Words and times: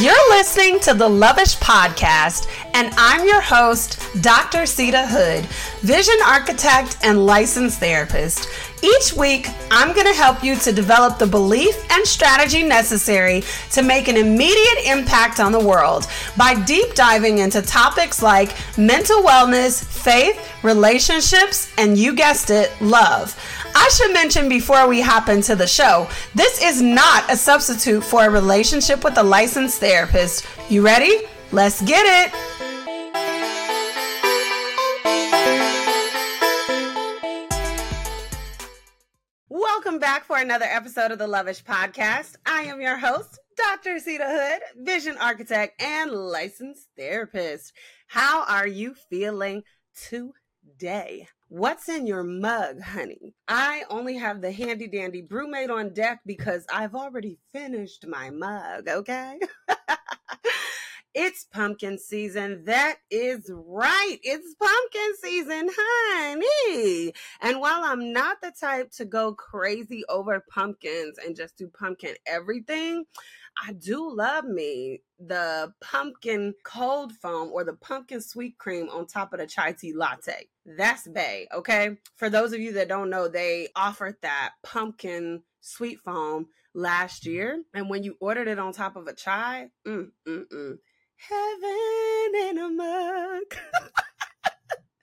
You're 0.00 0.30
listening 0.30 0.80
to 0.80 0.94
the 0.94 1.08
Loveish 1.08 1.56
Podcast, 1.60 2.48
and 2.74 2.92
I'm 2.96 3.26
your 3.26 3.40
host, 3.40 4.00
Dr. 4.20 4.62
Seida 4.62 5.06
Hood, 5.06 5.46
vision 5.80 6.16
architect 6.26 6.98
and 7.04 7.24
licensed 7.24 7.78
therapist. 7.78 8.48
Each 8.82 9.14
week, 9.14 9.48
I'm 9.70 9.94
going 9.94 10.08
to 10.08 10.12
help 10.12 10.42
you 10.42 10.56
to 10.56 10.72
develop 10.72 11.18
the 11.18 11.26
belief 11.26 11.74
and 11.92 12.04
strategy 12.04 12.64
necessary 12.64 13.44
to 13.70 13.82
make 13.82 14.08
an 14.08 14.16
immediate 14.16 14.86
impact 14.86 15.38
on 15.38 15.52
the 15.52 15.64
world 15.64 16.08
by 16.36 16.60
deep 16.64 16.94
diving 16.94 17.38
into 17.38 17.62
topics 17.62 18.20
like 18.22 18.52
mental 18.76 19.22
wellness, 19.22 19.82
faith, 19.82 20.52
relationships, 20.64 21.72
and 21.78 21.96
you 21.96 22.12
guessed 22.14 22.50
it, 22.50 22.72
love. 22.80 23.40
I 23.76 23.88
should 23.90 24.12
mention 24.12 24.48
before 24.48 24.88
we 24.88 25.00
hop 25.00 25.28
into 25.28 25.54
the 25.54 25.66
show, 25.66 26.08
this 26.34 26.60
is 26.60 26.82
not 26.82 27.30
a 27.30 27.36
substitute 27.36 28.02
for 28.02 28.26
a 28.26 28.30
relationship 28.30 29.04
with 29.04 29.16
a 29.16 29.22
licensed 29.22 29.78
therapist. 29.78 30.44
You 30.68 30.84
ready? 30.84 31.22
Let's 31.52 31.80
get 31.82 32.04
it. 32.04 32.63
Welcome 39.94 40.10
back 40.10 40.24
for 40.24 40.38
another 40.38 40.64
episode 40.64 41.12
of 41.12 41.20
the 41.20 41.28
Loveish 41.28 41.62
Podcast. 41.62 42.34
I 42.44 42.62
am 42.62 42.80
your 42.80 42.96
host, 42.96 43.38
Dr. 43.56 44.00
Seida 44.00 44.26
Hood, 44.26 44.60
vision 44.84 45.16
architect 45.18 45.80
and 45.80 46.10
licensed 46.10 46.88
therapist. 46.98 47.72
How 48.08 48.44
are 48.46 48.66
you 48.66 48.96
feeling 49.08 49.62
today? 49.94 51.28
What's 51.46 51.88
in 51.88 52.08
your 52.08 52.24
mug, 52.24 52.80
honey? 52.80 53.36
I 53.46 53.84
only 53.88 54.16
have 54.16 54.40
the 54.40 54.50
handy 54.50 54.88
dandy 54.88 55.22
brewmate 55.22 55.70
on 55.70 55.94
deck 55.94 56.22
because 56.26 56.66
I've 56.74 56.96
already 56.96 57.38
finished 57.52 58.04
my 58.04 58.30
mug, 58.30 58.88
okay? 58.88 59.38
it's 61.14 61.44
pumpkin 61.44 61.98
season. 61.98 62.64
That 62.64 62.96
is 63.10 63.50
right. 63.54 64.18
It's 64.22 64.54
pumpkin 64.54 65.14
season, 65.22 65.70
honey. 65.76 67.12
And 67.40 67.60
while 67.60 67.84
I'm 67.84 68.12
not 68.12 68.38
the 68.42 68.52
type 68.58 68.90
to 68.92 69.04
go 69.04 69.32
crazy 69.32 70.02
over 70.08 70.44
pumpkins 70.50 71.18
and 71.24 71.36
just 71.36 71.56
do 71.56 71.68
pumpkin 71.68 72.14
everything, 72.26 73.04
I 73.64 73.72
do 73.72 74.12
love 74.12 74.44
me 74.44 75.02
the 75.20 75.72
pumpkin 75.80 76.54
cold 76.64 77.12
foam 77.12 77.50
or 77.52 77.62
the 77.62 77.74
pumpkin 77.74 78.20
sweet 78.20 78.58
cream 78.58 78.88
on 78.90 79.06
top 79.06 79.32
of 79.32 79.38
the 79.38 79.46
chai 79.46 79.72
tea 79.72 79.92
latte. 79.92 80.48
That's 80.66 81.06
Bay, 81.06 81.46
okay? 81.54 81.96
For 82.16 82.28
those 82.28 82.52
of 82.52 82.60
you 82.60 82.72
that 82.72 82.88
don't 82.88 83.10
know, 83.10 83.28
they 83.28 83.68
offered 83.76 84.16
that 84.22 84.54
pumpkin 84.64 85.42
sweet 85.60 86.00
foam 86.00 86.46
last 86.74 87.26
year. 87.26 87.62
And 87.72 87.88
when 87.88 88.02
you 88.02 88.16
ordered 88.20 88.48
it 88.48 88.58
on 88.58 88.72
top 88.72 88.96
of 88.96 89.06
a 89.06 89.14
chai, 89.14 89.68
mm, 89.86 90.10
mm, 90.26 90.44
mm. 90.52 90.78
Heaven 91.28 92.48
in 92.48 92.58
a 92.58 92.68
mug. 92.70 93.54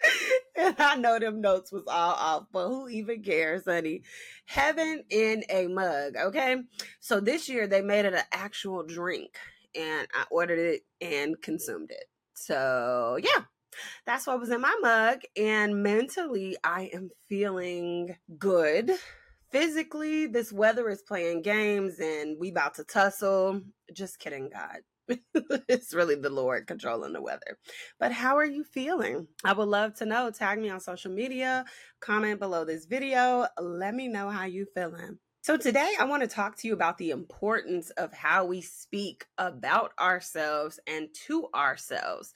and 0.56 0.76
I 0.78 0.96
know 0.96 1.18
them 1.20 1.42
notes 1.42 1.72
was 1.72 1.84
all 1.88 2.14
off, 2.14 2.46
but 2.52 2.68
who 2.68 2.90
even 2.90 3.24
cares, 3.24 3.66
honey? 3.66 4.04
Heaven 4.46 5.04
in 5.10 5.44
a 5.50 5.68
mug, 5.68 6.16
okay? 6.18 6.58
So 7.00 7.20
this 7.20 7.50
year 7.50 7.68
they 7.68 7.82
made 7.82 8.06
it 8.06 8.14
an 8.14 8.24
actual 8.32 8.84
drink, 8.84 9.38
and 9.76 10.08
I 10.14 10.26
ordered 10.30 10.60
it 10.60 10.82
and 11.00 11.42
consumed 11.42 11.92
it. 11.92 12.06
So 12.34 13.18
yeah, 13.22 13.46
that's 14.06 14.28
what 14.28 14.40
was 14.40 14.50
in 14.50 14.62
my 14.62 14.76
mug. 14.82 15.22
And 15.36 15.84
mentally, 15.84 16.58
I 16.64 16.90
am 16.94 17.10
feeling 17.30 18.16
good. 18.38 18.92
Physically, 19.52 20.28
this 20.28 20.52
weather 20.52 20.90
is 20.90 21.02
playing 21.02 21.42
games 21.42 22.00
and 22.00 22.38
we 22.40 22.50
about 22.50 22.76
to 22.76 22.84
tussle. 22.84 23.62
Just 23.94 24.20
kidding, 24.20 24.50
God. 24.50 24.80
it's 25.34 25.94
really 25.94 26.16
the 26.16 26.30
Lord 26.30 26.68
controlling 26.68 27.14
the 27.14 27.22
weather. 27.22 27.58
But 28.00 28.12
how 28.12 28.38
are 28.38 28.46
you 28.46 28.64
feeling? 28.64 29.28
I 29.44 29.54
would 29.54 29.68
love 29.68 29.96
to 29.96 30.06
know. 30.06 30.32
Tag 30.32 30.60
me 30.60 30.70
on 30.70 30.80
social 30.80 31.12
media, 31.12 31.66
comment 32.00 32.40
below 32.40 32.66
this 32.66 32.86
video. 32.86 33.48
Let 33.60 33.94
me 33.94 34.08
know 34.08 34.30
how 34.30 34.46
you 34.46 34.66
feeling. 34.74 35.20
So 35.44 35.58
today 35.58 35.94
I 36.00 36.06
want 36.06 36.22
to 36.22 36.28
talk 36.28 36.56
to 36.58 36.68
you 36.68 36.74
about 36.74 37.00
the 37.00 37.10
importance 37.10 37.90
of 37.92 38.14
how 38.14 38.46
we 38.46 38.62
speak 38.62 39.26
about 39.40 39.92
ourselves 40.00 40.80
and 40.86 41.08
to 41.26 41.48
ourselves. 41.56 42.34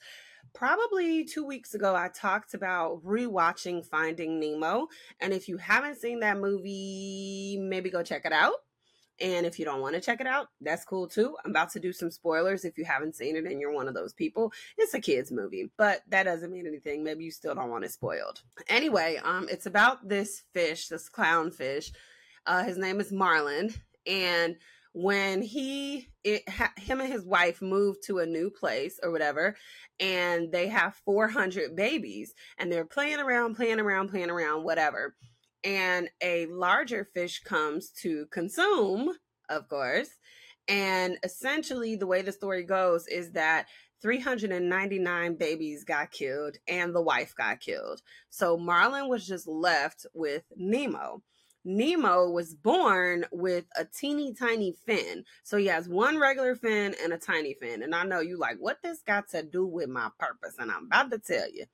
Probably 0.52 1.24
two 1.24 1.44
weeks 1.44 1.74
ago, 1.74 1.94
I 1.94 2.08
talked 2.08 2.54
about 2.54 3.04
rewatching 3.04 3.84
Finding 3.84 4.40
Nemo. 4.40 4.88
And 5.20 5.32
if 5.32 5.48
you 5.48 5.56
haven't 5.58 6.00
seen 6.00 6.20
that 6.20 6.38
movie, 6.38 7.58
maybe 7.60 7.90
go 7.90 8.02
check 8.02 8.24
it 8.24 8.32
out. 8.32 8.54
And 9.20 9.46
if 9.46 9.58
you 9.58 9.64
don't 9.64 9.80
want 9.80 9.94
to 9.94 10.00
check 10.00 10.20
it 10.20 10.26
out, 10.26 10.48
that's 10.60 10.84
cool 10.84 11.08
too. 11.08 11.36
I'm 11.44 11.50
about 11.50 11.70
to 11.72 11.80
do 11.80 11.92
some 11.92 12.10
spoilers 12.10 12.64
if 12.64 12.76
you 12.76 12.84
haven't 12.84 13.14
seen 13.14 13.36
it 13.36 13.44
and 13.44 13.60
you're 13.60 13.72
one 13.72 13.88
of 13.88 13.94
those 13.94 14.12
people. 14.12 14.52
It's 14.76 14.94
a 14.94 15.00
kids 15.00 15.32
movie, 15.32 15.70
but 15.78 16.02
that 16.08 16.24
doesn't 16.24 16.52
mean 16.52 16.66
anything. 16.66 17.02
Maybe 17.02 17.24
you 17.24 17.30
still 17.30 17.54
don't 17.54 17.70
want 17.70 17.84
it 17.84 17.92
spoiled. 17.92 18.42
Anyway, 18.68 19.18
um 19.24 19.48
it's 19.50 19.66
about 19.66 20.06
this 20.06 20.42
fish, 20.52 20.88
this 20.88 21.08
clownfish. 21.08 21.92
Uh 22.46 22.64
his 22.64 22.76
name 22.76 23.00
is 23.00 23.12
Marlin 23.12 23.72
and 24.06 24.56
when 24.92 25.42
he 25.42 26.08
it 26.24 26.48
ha, 26.48 26.72
him 26.78 27.00
and 27.00 27.12
his 27.12 27.24
wife 27.24 27.60
moved 27.60 28.02
to 28.04 28.18
a 28.20 28.26
new 28.26 28.48
place 28.48 28.98
or 29.02 29.10
whatever 29.10 29.54
and 30.00 30.50
they 30.50 30.68
have 30.68 30.94
400 31.04 31.76
babies 31.76 32.32
and 32.58 32.72
they're 32.72 32.86
playing 32.86 33.20
around 33.20 33.56
playing 33.56 33.78
around 33.78 34.08
playing 34.08 34.30
around 34.30 34.64
whatever 34.64 35.14
and 35.64 36.08
a 36.22 36.46
larger 36.46 37.08
fish 37.12 37.40
comes 37.40 37.90
to 38.02 38.26
consume, 38.26 39.12
of 39.48 39.68
course. 39.68 40.10
And 40.68 41.18
essentially, 41.22 41.96
the 41.96 42.06
way 42.06 42.22
the 42.22 42.32
story 42.32 42.64
goes 42.64 43.06
is 43.06 43.32
that 43.32 43.66
399 44.02 45.34
babies 45.36 45.84
got 45.84 46.10
killed 46.10 46.56
and 46.68 46.94
the 46.94 47.02
wife 47.02 47.34
got 47.36 47.60
killed. 47.60 48.02
So 48.30 48.56
Marlin 48.56 49.08
was 49.08 49.26
just 49.26 49.46
left 49.46 50.06
with 50.12 50.44
Nemo. 50.56 51.22
Nemo 51.64 52.30
was 52.30 52.54
born 52.54 53.24
with 53.32 53.64
a 53.76 53.84
teeny 53.84 54.32
tiny 54.34 54.72
fin. 54.86 55.24
So 55.42 55.56
he 55.56 55.66
has 55.66 55.88
one 55.88 56.18
regular 56.18 56.54
fin 56.54 56.94
and 57.02 57.12
a 57.12 57.18
tiny 57.18 57.54
fin. 57.54 57.82
And 57.82 57.94
I 57.94 58.04
know 58.04 58.20
you 58.20 58.38
like, 58.38 58.58
what 58.58 58.78
this 58.82 59.02
got 59.04 59.28
to 59.30 59.42
do 59.42 59.66
with 59.66 59.88
my 59.88 60.10
purpose? 60.18 60.54
And 60.58 60.70
I'm 60.70 60.86
about 60.86 61.10
to 61.10 61.18
tell 61.18 61.50
you. 61.52 61.64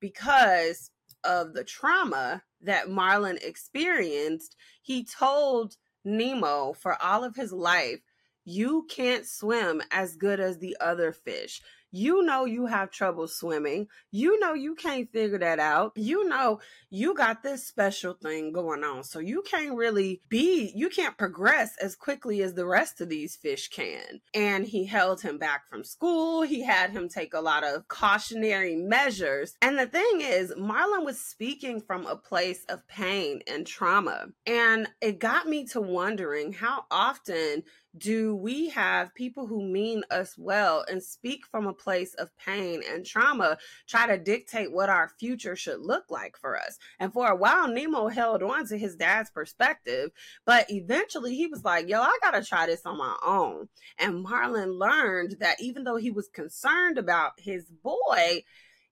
Because 0.00 0.90
of 1.24 1.52
the 1.52 1.64
trauma 1.64 2.42
that 2.62 2.90
Marlin 2.90 3.38
experienced, 3.42 4.56
he 4.82 5.04
told 5.04 5.76
Nemo 6.04 6.72
for 6.72 7.00
all 7.02 7.24
of 7.24 7.36
his 7.36 7.52
life, 7.52 8.00
You 8.44 8.86
can't 8.88 9.26
swim 9.26 9.82
as 9.90 10.16
good 10.16 10.40
as 10.40 10.58
the 10.58 10.76
other 10.80 11.12
fish 11.12 11.60
you 11.90 12.22
know 12.22 12.44
you 12.44 12.66
have 12.66 12.90
trouble 12.90 13.28
swimming. 13.28 13.88
You 14.10 14.38
know 14.38 14.54
you 14.54 14.74
can't 14.74 15.10
figure 15.10 15.38
that 15.38 15.58
out. 15.58 15.92
You 15.96 16.28
know 16.28 16.60
you 16.90 17.14
got 17.14 17.42
this 17.42 17.66
special 17.66 18.14
thing 18.14 18.52
going 18.52 18.82
on. 18.82 19.04
So 19.04 19.18
you 19.18 19.42
can't 19.42 19.76
really 19.76 20.22
be, 20.28 20.72
you 20.74 20.88
can't 20.88 21.18
progress 21.18 21.76
as 21.80 21.94
quickly 21.94 22.42
as 22.42 22.54
the 22.54 22.66
rest 22.66 23.00
of 23.00 23.08
these 23.08 23.36
fish 23.36 23.68
can. 23.68 24.20
And 24.34 24.64
he 24.64 24.84
held 24.84 25.20
him 25.20 25.38
back 25.38 25.68
from 25.68 25.84
school. 25.84 26.42
He 26.42 26.62
had 26.62 26.90
him 26.90 27.08
take 27.08 27.34
a 27.34 27.40
lot 27.40 27.64
of 27.64 27.88
cautionary 27.88 28.76
measures. 28.76 29.54
And 29.60 29.78
the 29.78 29.86
thing 29.86 30.20
is, 30.20 30.54
Marlin 30.56 31.04
was 31.04 31.20
speaking 31.20 31.80
from 31.80 32.06
a 32.06 32.16
place 32.16 32.64
of 32.68 32.86
pain 32.88 33.40
and 33.46 33.66
trauma. 33.66 34.28
And 34.46 34.88
it 35.00 35.18
got 35.18 35.46
me 35.46 35.66
to 35.66 35.80
wondering 35.80 36.52
how 36.52 36.84
often 36.90 37.64
do 37.96 38.34
we 38.36 38.68
have 38.70 39.14
people 39.14 39.46
who 39.46 39.62
mean 39.62 40.02
us 40.10 40.36
well 40.36 40.84
and 40.90 41.02
speak 41.02 41.46
from 41.46 41.66
a 41.66 41.72
place 41.72 42.14
of 42.14 42.36
pain 42.36 42.82
and 42.88 43.04
trauma 43.04 43.56
try 43.86 44.06
to 44.06 44.18
dictate 44.18 44.72
what 44.72 44.88
our 44.88 45.08
future 45.18 45.56
should 45.56 45.80
look 45.80 46.04
like 46.10 46.36
for 46.36 46.58
us? 46.58 46.78
And 47.00 47.12
for 47.12 47.28
a 47.28 47.36
while, 47.36 47.68
Nemo 47.68 48.08
held 48.08 48.42
on 48.42 48.66
to 48.66 48.78
his 48.78 48.96
dad's 48.96 49.30
perspective, 49.30 50.10
but 50.44 50.66
eventually 50.70 51.34
he 51.34 51.46
was 51.46 51.64
like, 51.64 51.88
yo, 51.88 52.00
I 52.00 52.18
gotta 52.22 52.44
try 52.44 52.66
this 52.66 52.84
on 52.84 52.98
my 52.98 53.16
own. 53.24 53.68
And 53.98 54.22
Marlin 54.22 54.72
learned 54.72 55.36
that 55.40 55.60
even 55.60 55.84
though 55.84 55.96
he 55.96 56.10
was 56.10 56.28
concerned 56.28 56.98
about 56.98 57.32
his 57.38 57.70
boy, 57.70 58.42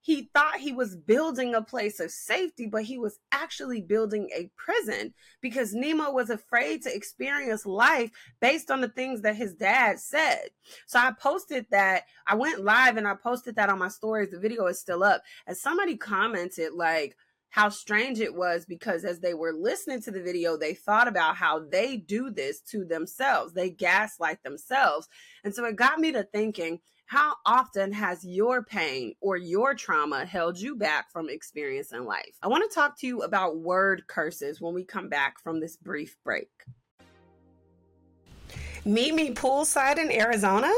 he 0.06 0.30
thought 0.32 0.58
he 0.58 0.72
was 0.72 0.94
building 0.94 1.52
a 1.52 1.60
place 1.60 1.98
of 1.98 2.12
safety, 2.12 2.68
but 2.68 2.84
he 2.84 2.96
was 2.96 3.18
actually 3.32 3.80
building 3.80 4.30
a 4.32 4.48
prison 4.54 5.12
because 5.40 5.74
Nemo 5.74 6.12
was 6.12 6.30
afraid 6.30 6.82
to 6.82 6.94
experience 6.94 7.66
life 7.66 8.12
based 8.40 8.70
on 8.70 8.80
the 8.80 8.88
things 8.88 9.22
that 9.22 9.34
his 9.34 9.52
dad 9.52 9.98
said. 9.98 10.50
So 10.86 11.00
I 11.00 11.10
posted 11.10 11.66
that, 11.72 12.04
I 12.24 12.36
went 12.36 12.62
live 12.62 12.96
and 12.96 13.08
I 13.08 13.14
posted 13.14 13.56
that 13.56 13.68
on 13.68 13.80
my 13.80 13.88
stories. 13.88 14.30
The 14.30 14.38
video 14.38 14.66
is 14.66 14.78
still 14.78 15.02
up. 15.02 15.24
And 15.44 15.56
somebody 15.56 15.96
commented, 15.96 16.72
like, 16.72 17.16
how 17.48 17.68
strange 17.68 18.20
it 18.20 18.32
was 18.32 18.64
because 18.64 19.04
as 19.04 19.18
they 19.18 19.34
were 19.34 19.52
listening 19.52 20.02
to 20.02 20.12
the 20.12 20.22
video, 20.22 20.56
they 20.56 20.74
thought 20.74 21.08
about 21.08 21.34
how 21.34 21.58
they 21.58 21.96
do 21.96 22.30
this 22.30 22.60
to 22.60 22.84
themselves. 22.84 23.54
They 23.54 23.70
gaslight 23.70 24.44
themselves. 24.44 25.08
And 25.42 25.52
so 25.52 25.64
it 25.64 25.74
got 25.74 25.98
me 25.98 26.12
to 26.12 26.22
thinking, 26.22 26.78
how 27.06 27.36
often 27.46 27.92
has 27.92 28.24
your 28.24 28.64
pain 28.64 29.14
or 29.20 29.36
your 29.36 29.74
trauma 29.74 30.24
held 30.24 30.58
you 30.58 30.74
back 30.74 31.10
from 31.12 31.30
experiencing 31.30 32.04
life? 32.04 32.36
I 32.42 32.48
want 32.48 32.68
to 32.68 32.74
talk 32.74 32.98
to 32.98 33.06
you 33.06 33.22
about 33.22 33.58
word 33.58 34.02
curses 34.08 34.60
when 34.60 34.74
we 34.74 34.84
come 34.84 35.08
back 35.08 35.40
from 35.40 35.60
this 35.60 35.76
brief 35.76 36.16
break. 36.24 36.50
Meet 38.86 39.14
me 39.16 39.30
poolside 39.32 39.98
in 39.98 40.12
Arizona? 40.12 40.72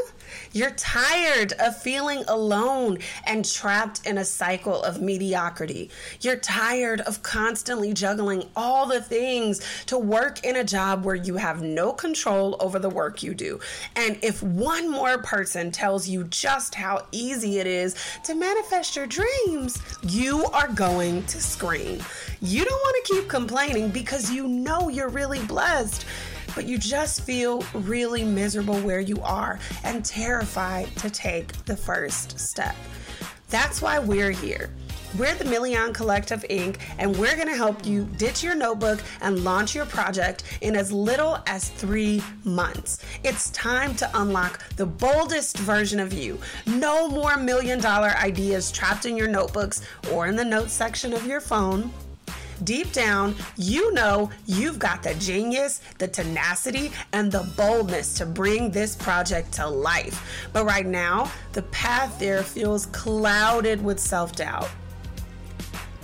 You're 0.51 0.71
tired 0.71 1.53
of 1.59 1.79
feeling 1.79 2.23
alone 2.27 2.97
and 3.27 3.45
trapped 3.45 4.07
in 4.07 4.17
a 4.17 4.25
cycle 4.25 4.81
of 4.81 4.99
mediocrity. 4.99 5.91
You're 6.21 6.37
tired 6.37 7.01
of 7.01 7.21
constantly 7.21 7.93
juggling 7.93 8.49
all 8.55 8.87
the 8.87 8.99
things 8.99 9.61
to 9.85 9.99
work 9.99 10.43
in 10.43 10.55
a 10.55 10.63
job 10.63 11.05
where 11.05 11.13
you 11.13 11.35
have 11.35 11.61
no 11.61 11.93
control 11.93 12.57
over 12.59 12.79
the 12.79 12.89
work 12.89 13.21
you 13.21 13.35
do. 13.35 13.59
And 13.95 14.17
if 14.23 14.41
one 14.41 14.89
more 14.89 15.19
person 15.19 15.69
tells 15.69 16.07
you 16.07 16.23
just 16.23 16.73
how 16.73 17.05
easy 17.11 17.59
it 17.59 17.67
is 17.67 17.95
to 18.23 18.33
manifest 18.33 18.95
your 18.95 19.05
dreams, 19.05 19.83
you 20.01 20.45
are 20.45 20.69
going 20.69 21.25
to 21.27 21.39
scream. 21.39 22.01
You 22.41 22.65
don't 22.65 22.81
want 22.81 23.05
to 23.05 23.13
keep 23.13 23.29
complaining 23.29 23.89
because 23.89 24.31
you 24.31 24.47
know 24.47 24.89
you're 24.89 25.09
really 25.09 25.45
blessed 25.45 26.07
but 26.55 26.65
you 26.65 26.77
just 26.77 27.21
feel 27.21 27.63
really 27.73 28.23
miserable 28.23 28.79
where 28.81 28.99
you 28.99 29.19
are 29.21 29.59
and 29.83 30.03
terrified 30.03 30.95
to 30.97 31.09
take 31.09 31.53
the 31.65 31.75
first 31.75 32.39
step. 32.39 32.75
That's 33.49 33.81
why 33.81 33.99
we're 33.99 34.31
here. 34.31 34.69
We're 35.17 35.33
the 35.33 35.45
Million 35.45 35.91
Collective 35.91 36.45
Inc., 36.51 36.77
and 36.99 37.17
we're 37.17 37.35
going 37.35 37.47
to 37.47 37.55
help 37.55 37.83
you 37.83 38.05
ditch 38.17 38.43
your 38.43 38.53
notebook 38.53 39.01
and 39.21 39.43
launch 39.43 39.73
your 39.73 39.87
project 39.87 40.43
in 40.61 40.75
as 40.75 40.91
little 40.91 41.39
as 41.47 41.69
three 41.69 42.21
months. 42.43 43.03
It's 43.23 43.49
time 43.49 43.95
to 43.95 44.09
unlock 44.13 44.63
the 44.75 44.85
boldest 44.85 45.57
version 45.57 45.99
of 45.99 46.13
you. 46.13 46.39
No 46.67 47.09
more 47.09 47.37
million 47.37 47.79
dollar 47.79 48.09
ideas 48.21 48.71
trapped 48.71 49.07
in 49.07 49.17
your 49.17 49.27
notebooks 49.27 49.81
or 50.11 50.27
in 50.27 50.35
the 50.35 50.45
notes 50.45 50.73
section 50.73 51.13
of 51.13 51.25
your 51.25 51.41
phone 51.41 51.91
deep 52.63 52.91
down, 52.91 53.35
you 53.57 53.93
know 53.93 54.29
you've 54.45 54.79
got 54.79 55.03
the 55.03 55.13
genius, 55.15 55.81
the 55.97 56.07
tenacity, 56.07 56.91
and 57.13 57.31
the 57.31 57.49
boldness 57.55 58.13
to 58.15 58.25
bring 58.25 58.71
this 58.71 58.95
project 58.95 59.51
to 59.53 59.67
life. 59.67 60.49
But 60.53 60.65
right 60.65 60.85
now, 60.85 61.31
the 61.53 61.63
path 61.63 62.19
there 62.19 62.43
feels 62.43 62.85
clouded 62.87 63.83
with 63.83 63.99
self 63.99 64.35
doubt. 64.35 64.69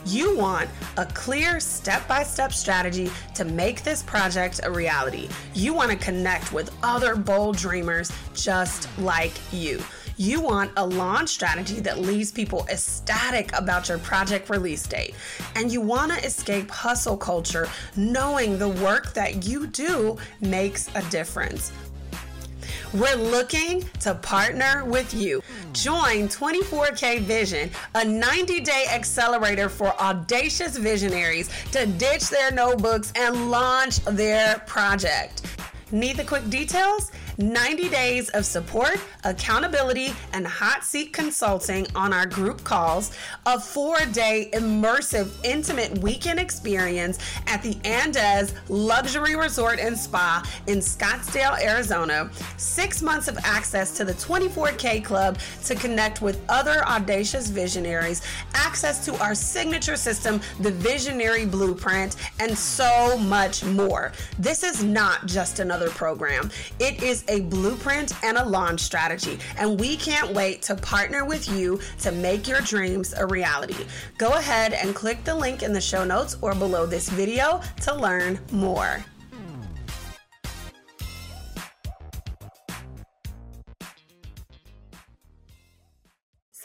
You 0.06 0.38
want 0.38 0.70
a 0.98 1.06
clear 1.08 1.60
step 1.60 2.08
by 2.08 2.22
step 2.22 2.54
strategy 2.54 3.10
to 3.34 3.44
make 3.44 3.84
this 3.84 4.04
project 4.04 4.60
a 4.62 4.70
reality. 4.70 5.30
You 5.56 5.74
want 5.74 5.90
to 5.90 5.98
connect 5.98 6.54
with 6.54 6.72
other 6.84 7.16
bold 7.16 7.58
dreamers 7.58 8.12
just 8.36 8.88
like 9.00 9.34
you. 9.52 9.82
You 10.18 10.40
want 10.40 10.72
a 10.78 10.86
launch 10.86 11.28
strategy 11.28 11.82
that 11.82 12.00
leaves 12.00 12.32
people 12.32 12.66
ecstatic 12.70 13.52
about 13.58 13.90
your 13.90 13.98
project 13.98 14.50
release 14.50 14.88
date. 14.88 15.14
And 15.56 15.70
you 15.70 15.82
want 15.82 16.14
to 16.14 16.26
escape 16.26 16.72
hustle 16.72 17.18
culture 17.18 17.68
knowing 17.98 18.58
the 18.58 18.70
work 18.70 19.14
that 19.14 19.46
you 19.46 19.68
do 19.68 20.18
makes 20.40 20.88
a 20.96 21.02
difference. 21.10 21.74
We're 22.94 23.16
looking 23.16 23.84
to 24.02 24.16
partner 24.16 24.86
with 24.86 25.14
you. 25.14 25.44
Join 25.74 26.30
24K 26.30 27.20
Vision, 27.20 27.70
a 27.94 28.06
90 28.06 28.62
day 28.62 28.86
accelerator 28.90 29.68
for 29.68 29.88
audacious 30.00 30.78
visionaries 30.78 31.50
to 31.74 31.86
ditch 31.86 32.30
their 32.30 32.52
notebooks 32.52 33.12
and 33.18 33.52
launch 33.52 34.00
their 34.06 34.60
project. 34.60 35.42
Need 35.92 36.16
the 36.16 36.24
quick 36.24 36.50
details? 36.50 37.12
90 37.38 37.90
days 37.90 38.30
of 38.30 38.46
support, 38.46 38.98
accountability, 39.26 40.14
and 40.34 40.48
hot 40.48 40.84
seat 40.84 41.12
consulting 41.12 41.86
on 41.94 42.14
our 42.14 42.26
group 42.26 42.64
calls, 42.64 43.12
a 43.46 43.60
four 43.60 43.98
day 44.12 44.50
immersive, 44.54 45.32
intimate 45.44 45.98
weekend 45.98 46.40
experience 46.40 47.20
at 47.48 47.62
the 47.62 47.74
Andaz 47.84 48.54
Luxury 48.70 49.36
Resort 49.36 49.80
and 49.80 49.98
Spa 49.98 50.44
in 50.68 50.78
Scottsdale, 50.78 51.62
Arizona, 51.62 52.30
six 52.58 53.02
months 53.02 53.28
of 53.28 53.38
access 53.44 53.92
to 53.98 54.06
the 54.06 54.14
24K 54.14 55.04
Club 55.04 55.38
to 55.66 55.76
connect 55.76 56.22
with 56.22 56.42
other 56.48 56.86
audacious 56.88 57.50
visionaries, 57.50 58.22
access 58.54 59.04
to 59.06 59.14
our 59.22 59.36
signature 59.36 59.98
system, 59.98 60.40
the 60.62 60.72
Visionary 60.72 61.46
Blueprint, 61.46 62.16
and 62.40 62.58
so 62.58 63.18
much 63.18 63.66
more. 63.66 64.14
This 64.40 64.64
is 64.64 64.84
not 64.84 65.26
just 65.26 65.60
another 65.60 65.90
program, 65.90 66.50
it 66.80 67.04
is 67.04 67.25
a 67.28 67.42
blueprint 67.42 68.14
and 68.24 68.38
a 68.38 68.46
launch 68.46 68.82
strategy, 68.82 69.40
and 69.58 69.80
we 69.80 69.96
can't 69.98 70.34
wait 70.34 70.62
to 70.64 70.76
partner 70.76 71.26
with 71.26 71.50
you 71.50 71.80
to 72.00 72.12
make 72.12 72.48
your 72.48 72.62
dreams 72.62 73.14
a 73.18 73.26
reality. 73.26 73.86
Go 74.18 74.34
ahead 74.34 74.74
and 74.74 74.96
click 74.96 75.24
the 75.24 75.36
link 75.36 75.64
in 75.64 75.74
the 75.74 75.82
show 75.82 76.04
notes 76.04 76.38
or 76.42 76.56
below 76.56 76.86
this 76.86 77.10
video 77.10 77.62
to 77.82 77.94
learn 77.94 78.40
more. 78.52 79.04